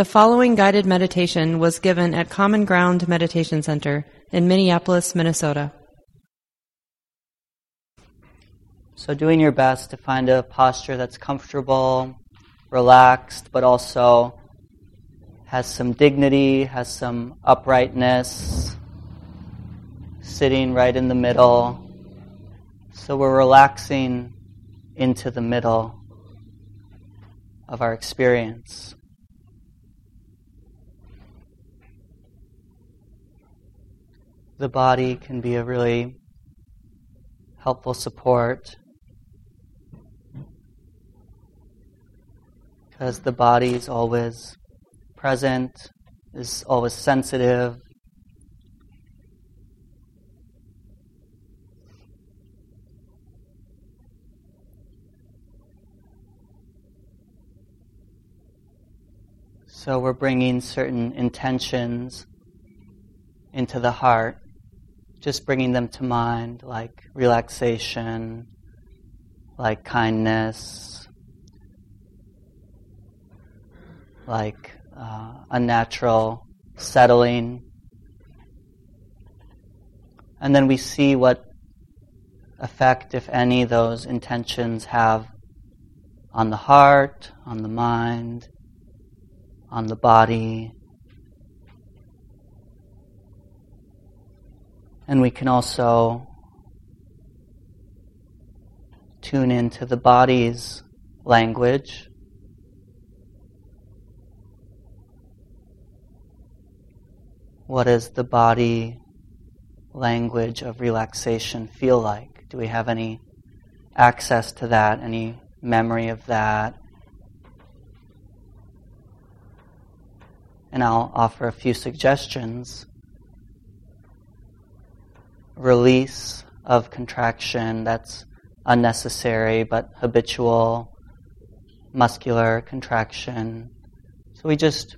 [0.00, 5.72] The following guided meditation was given at Common Ground Meditation Center in Minneapolis, Minnesota.
[8.94, 12.16] So, doing your best to find a posture that's comfortable,
[12.70, 14.40] relaxed, but also
[15.44, 18.74] has some dignity, has some uprightness,
[20.22, 21.78] sitting right in the middle.
[22.94, 24.32] So, we're relaxing
[24.96, 25.94] into the middle
[27.68, 28.94] of our experience.
[34.60, 36.16] The body can be a really
[37.60, 38.76] helpful support
[42.90, 44.58] because the body is always
[45.16, 45.72] present,
[46.34, 47.78] is always sensitive.
[59.68, 62.26] So we're bringing certain intentions
[63.54, 64.36] into the heart,
[65.20, 68.46] just bringing them to mind, like relaxation,
[69.58, 71.06] like kindness,
[74.26, 76.46] like uh, a natural
[76.76, 77.62] settling.
[80.40, 81.44] And then we see what
[82.58, 85.26] effect, if any, those intentions have
[86.32, 88.48] on the heart, on the mind,
[89.70, 90.72] on the body.
[95.10, 96.28] And we can also
[99.20, 100.84] tune into the body's
[101.24, 102.08] language.
[107.66, 109.00] What does the body
[109.92, 112.48] language of relaxation feel like?
[112.48, 113.20] Do we have any
[113.96, 116.76] access to that, any memory of that?
[120.70, 122.86] And I'll offer a few suggestions.
[125.60, 128.24] Release of contraction that's
[128.64, 130.96] unnecessary but habitual,
[131.92, 133.68] muscular contraction.
[134.32, 134.96] So we just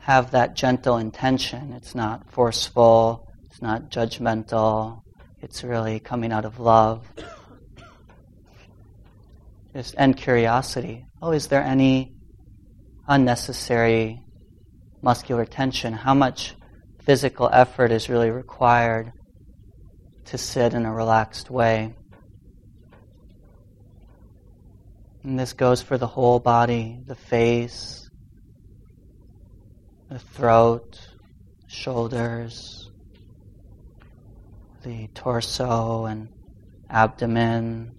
[0.00, 1.72] have that gentle intention.
[1.72, 5.00] It's not forceful, it's not judgmental,
[5.40, 7.06] it's really coming out of love.
[9.72, 11.06] Just and curiosity.
[11.22, 12.12] Oh, is there any
[13.08, 14.20] unnecessary
[15.00, 15.94] muscular tension?
[15.94, 16.55] How much
[17.06, 19.12] physical effort is really required
[20.26, 21.94] to sit in a relaxed way?
[25.22, 28.08] And this goes for the whole body, the face,
[30.10, 30.98] the throat,
[31.68, 32.90] shoulders,
[34.84, 36.28] the torso and
[36.88, 37.92] abdomen,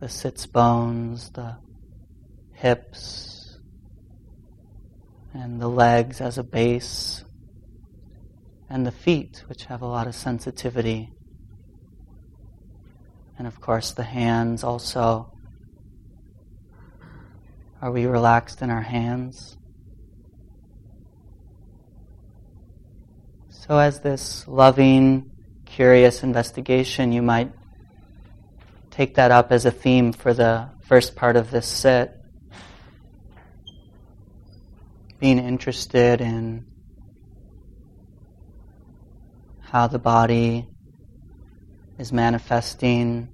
[0.00, 1.56] the sits bones, the
[2.52, 3.35] hips,
[5.36, 7.24] and the legs as a base,
[8.68, 11.12] and the feet, which have a lot of sensitivity.
[13.38, 15.32] And of course, the hands also.
[17.82, 19.56] Are we relaxed in our hands?
[23.50, 25.30] So, as this loving,
[25.64, 27.52] curious investigation, you might
[28.90, 32.16] take that up as a theme for the first part of this sit.
[35.18, 36.66] Being interested in
[39.60, 40.68] how the body
[41.98, 43.28] is manifesting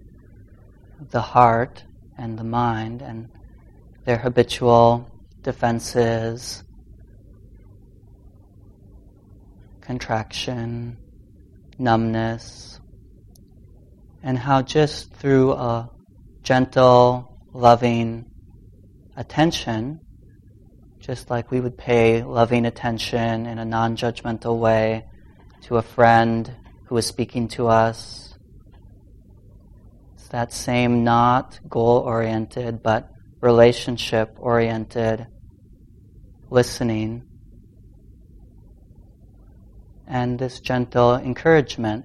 [1.11, 1.85] the heart
[2.17, 3.29] and the mind and
[4.05, 5.11] their habitual
[5.43, 6.63] defenses,
[9.81, 10.97] contraction,
[11.79, 12.81] numbness,
[14.23, 15.91] and how just through a
[16.43, 18.25] gentle, loving
[19.17, 20.01] attention,
[21.03, 25.05] just like we would pay loving attention in a non judgmental way
[25.63, 26.55] to a friend
[26.87, 28.39] who is speaking to us.
[30.15, 35.27] It's that same not goal oriented but relationship oriented
[36.51, 37.27] listening
[40.07, 42.05] and this gentle encouragement.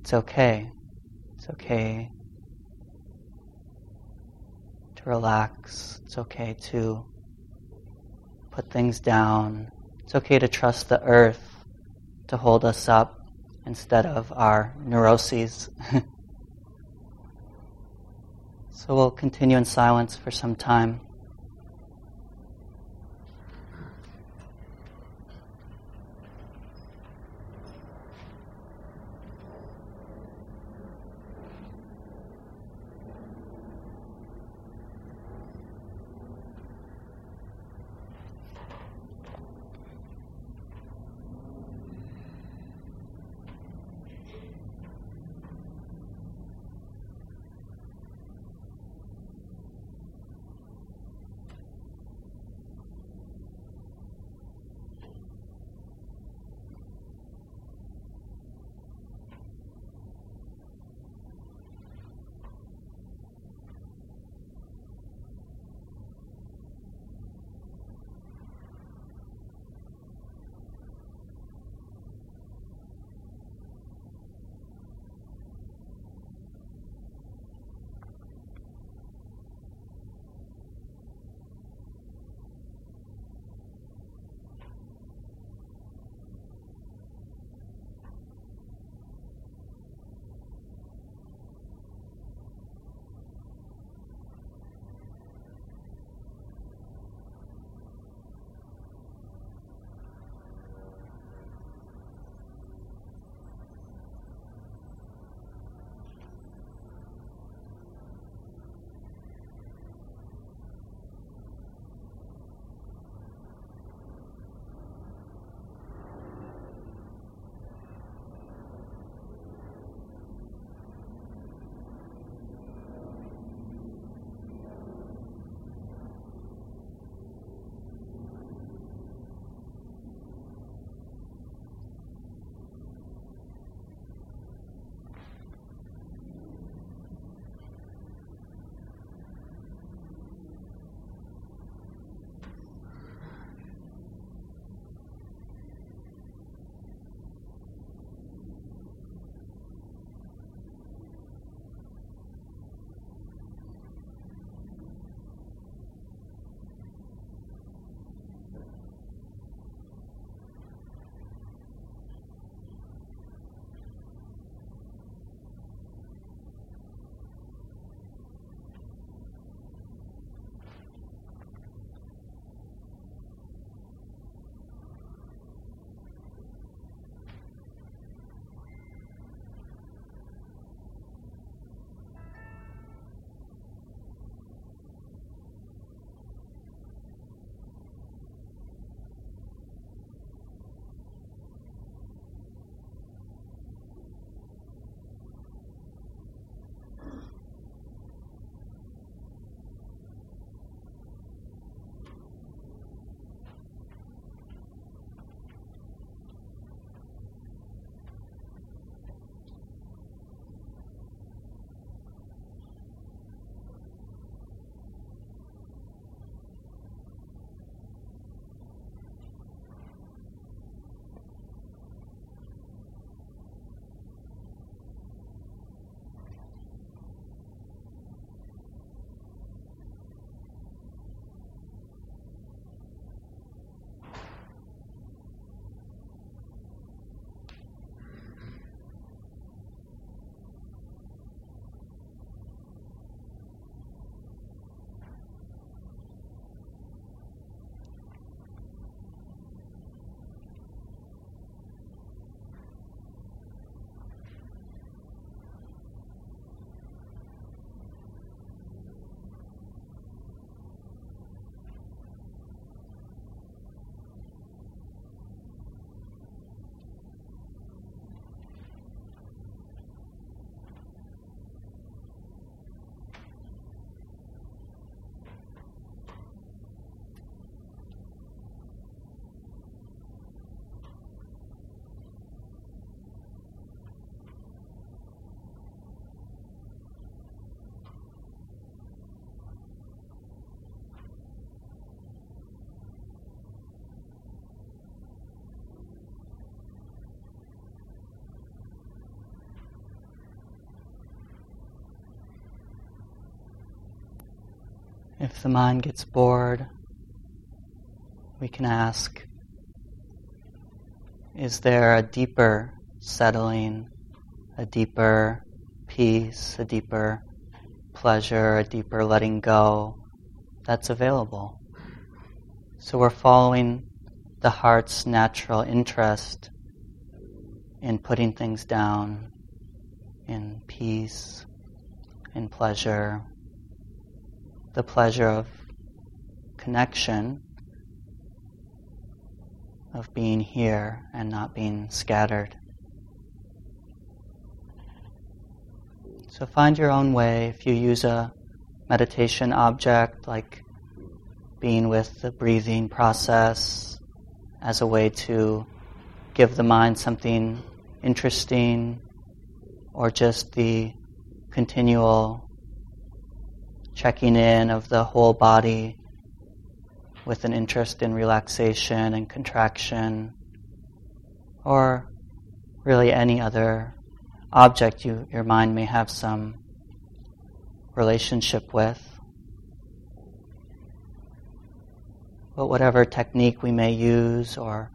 [0.00, 0.70] It's okay.
[1.36, 2.10] It's okay
[4.96, 6.00] to relax.
[6.06, 7.04] It's okay to
[8.58, 9.70] put things down.
[10.02, 11.64] It's okay to trust the earth
[12.26, 13.24] to hold us up
[13.66, 15.70] instead of our neuroses.
[18.72, 21.07] so we'll continue in silence for some time.
[305.20, 306.64] If the mind gets bored,
[308.38, 309.26] we can ask
[311.34, 313.90] Is there a deeper settling,
[314.56, 315.44] a deeper
[315.88, 317.24] peace, a deeper
[317.94, 319.96] pleasure, a deeper letting go
[320.64, 321.60] that's available?
[322.78, 323.88] So we're following
[324.38, 326.50] the heart's natural interest
[327.82, 329.32] in putting things down,
[330.28, 331.44] in peace,
[332.36, 333.24] in pleasure,
[334.78, 335.48] the pleasure of
[336.56, 337.42] connection,
[339.92, 342.56] of being here and not being scattered.
[346.28, 347.46] So find your own way.
[347.46, 348.32] If you use a
[348.88, 350.62] meditation object like
[351.58, 353.98] being with the breathing process
[354.62, 355.66] as a way to
[356.34, 357.60] give the mind something
[358.04, 359.02] interesting
[359.92, 360.92] or just the
[361.50, 362.47] continual
[363.98, 365.98] checking in of the whole body
[367.24, 370.32] with an interest in relaxation and contraction,
[371.64, 372.08] or
[372.84, 373.92] really any other
[374.52, 376.54] object you, your mind may have some
[377.96, 379.02] relationship with.
[382.54, 384.92] But whatever technique we may use or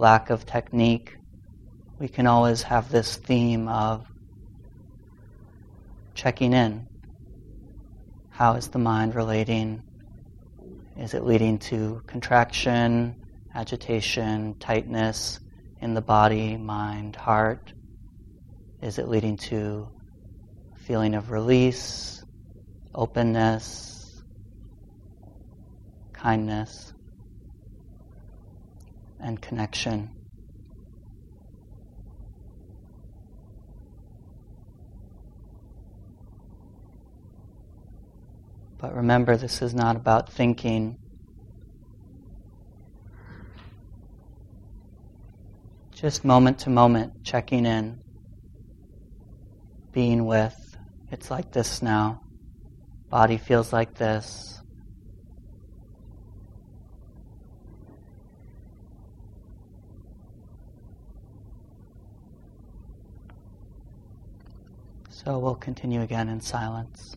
[0.00, 1.16] lack of technique,
[2.00, 4.04] we can always have this theme of
[6.14, 6.89] checking in.
[8.40, 9.82] How is the mind relating?
[10.96, 13.14] Is it leading to contraction,
[13.54, 15.40] agitation, tightness
[15.82, 17.74] in the body, mind, heart?
[18.80, 19.88] Is it leading to
[20.86, 22.24] feeling of release,
[22.94, 24.22] openness,
[26.14, 26.94] kindness,
[29.22, 30.19] and connection?
[38.80, 40.96] But remember, this is not about thinking.
[45.90, 48.00] Just moment to moment, checking in,
[49.92, 50.56] being with.
[51.10, 52.22] It's like this now.
[53.10, 54.62] Body feels like this.
[65.10, 67.14] So we'll continue again in silence.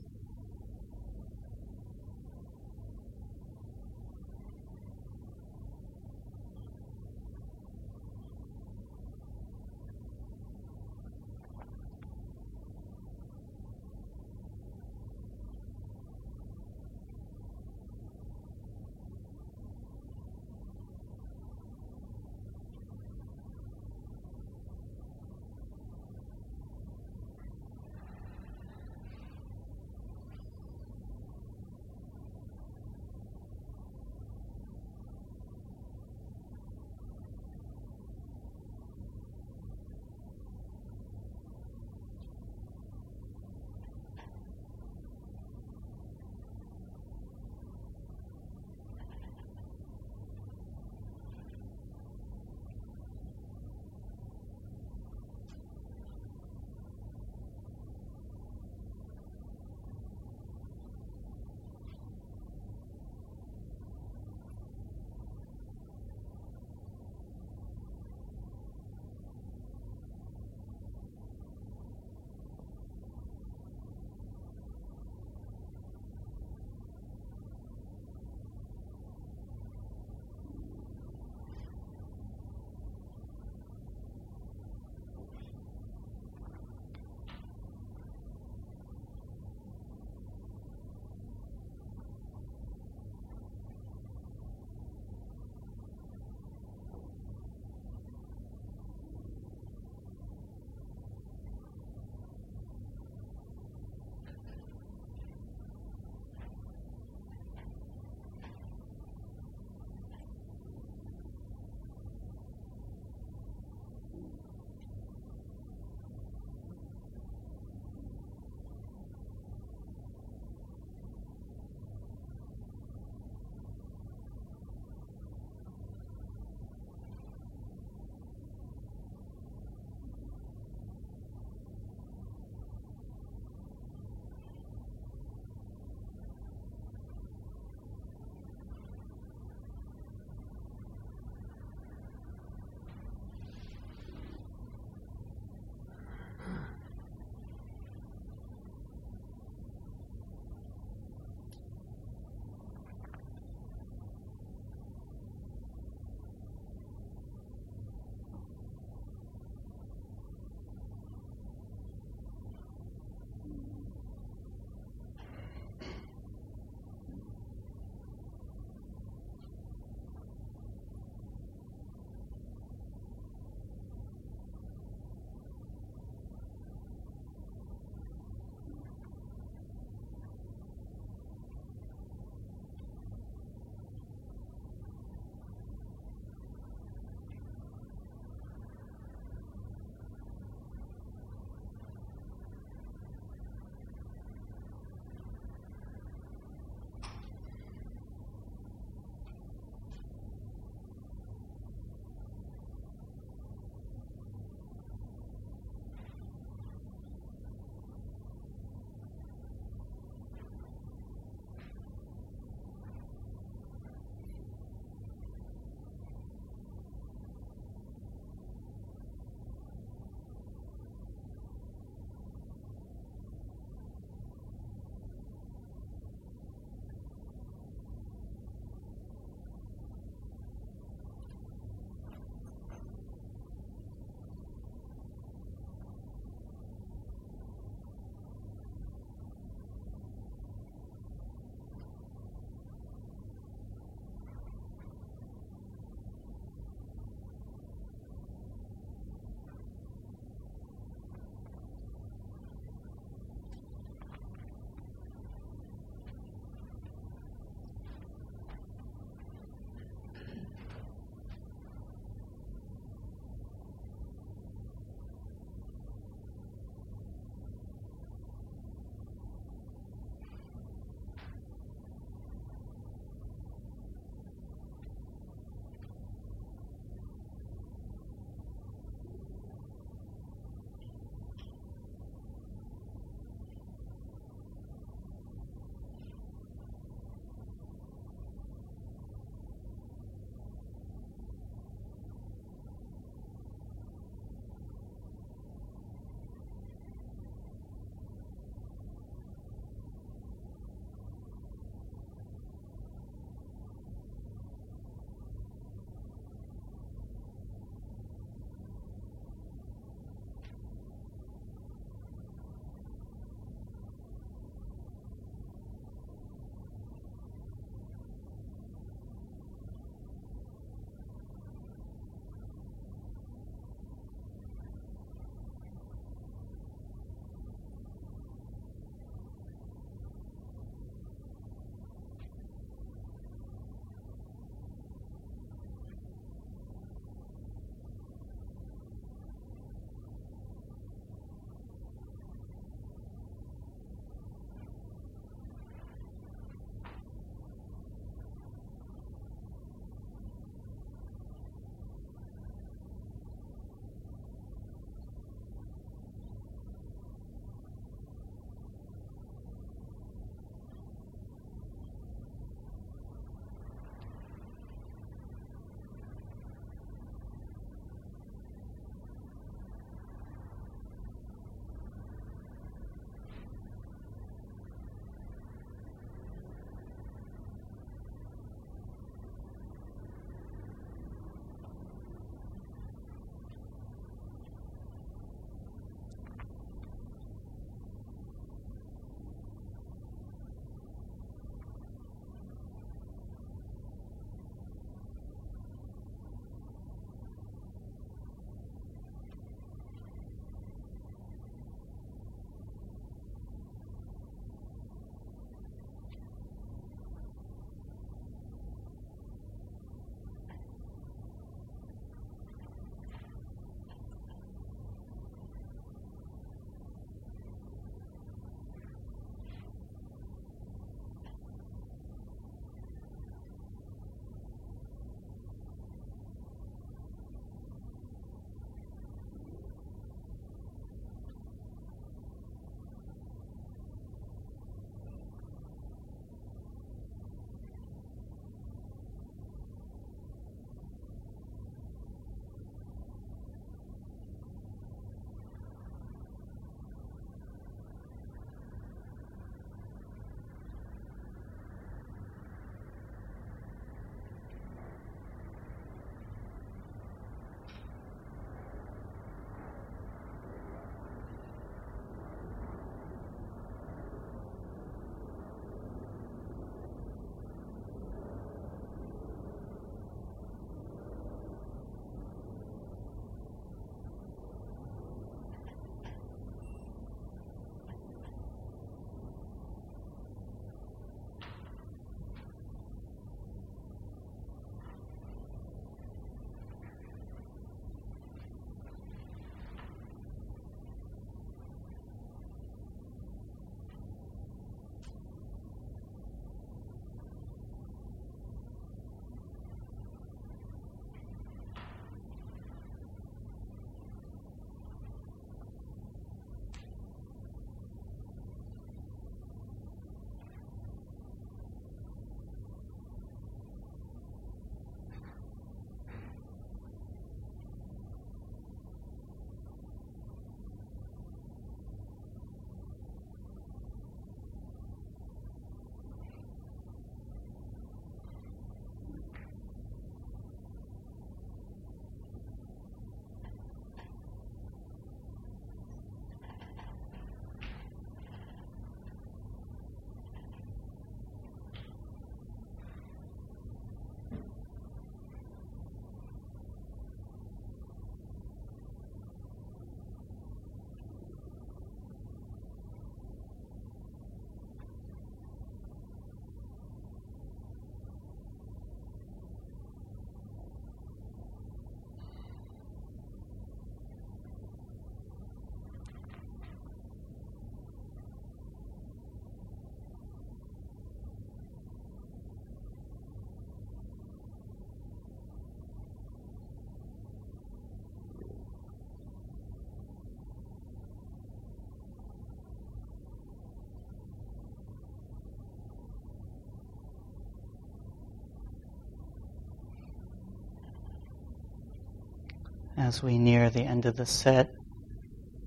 [593.13, 594.73] As we near the end of the set,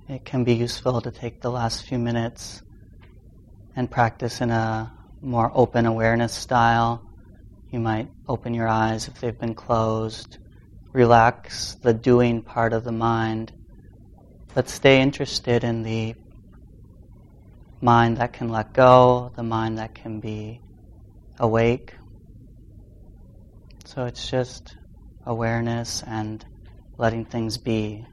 [0.09, 2.61] it can be useful to take the last few minutes
[3.77, 7.09] and practice in a more open awareness style.
[7.71, 10.39] You might open your eyes if they've been closed,
[10.93, 13.53] relax the doing part of the mind,
[14.53, 16.17] but stay interested in the
[17.81, 20.61] mind that can let go, the mind that can be
[21.39, 21.95] awake.
[23.85, 24.77] So it's just
[25.25, 26.45] awareness and
[26.99, 28.05] letting things be.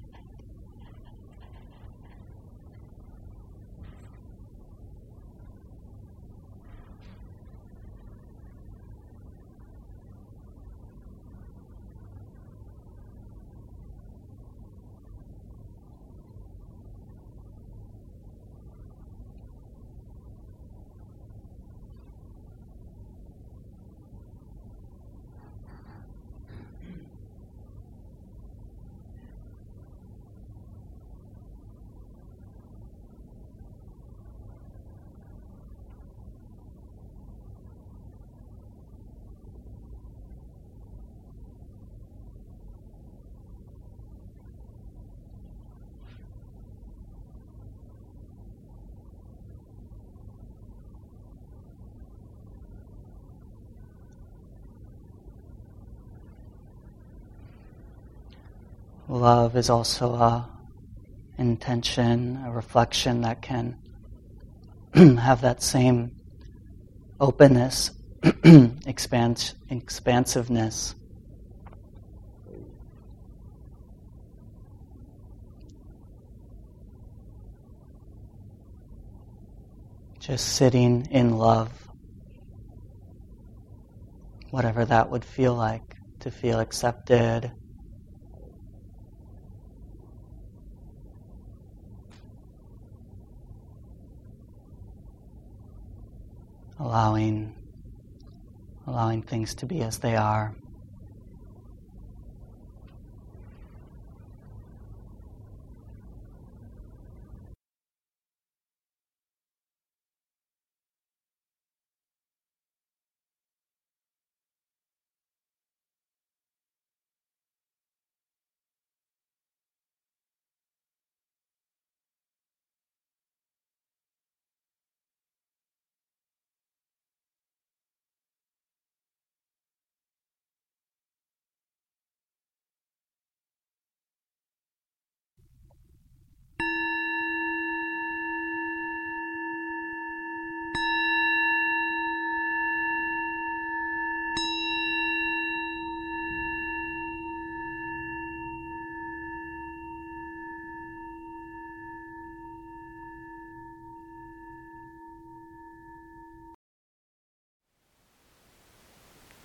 [59.13, 60.49] Love is also a
[61.37, 63.77] intention, a reflection that can
[65.19, 66.15] have that same
[67.19, 67.91] openness,
[68.23, 70.95] expans- expansiveness.
[80.17, 81.87] Just sitting in love,
[84.49, 87.51] whatever that would feel like, to feel accepted,
[96.93, 97.51] allowing
[98.85, 100.53] allowing things to be as they are.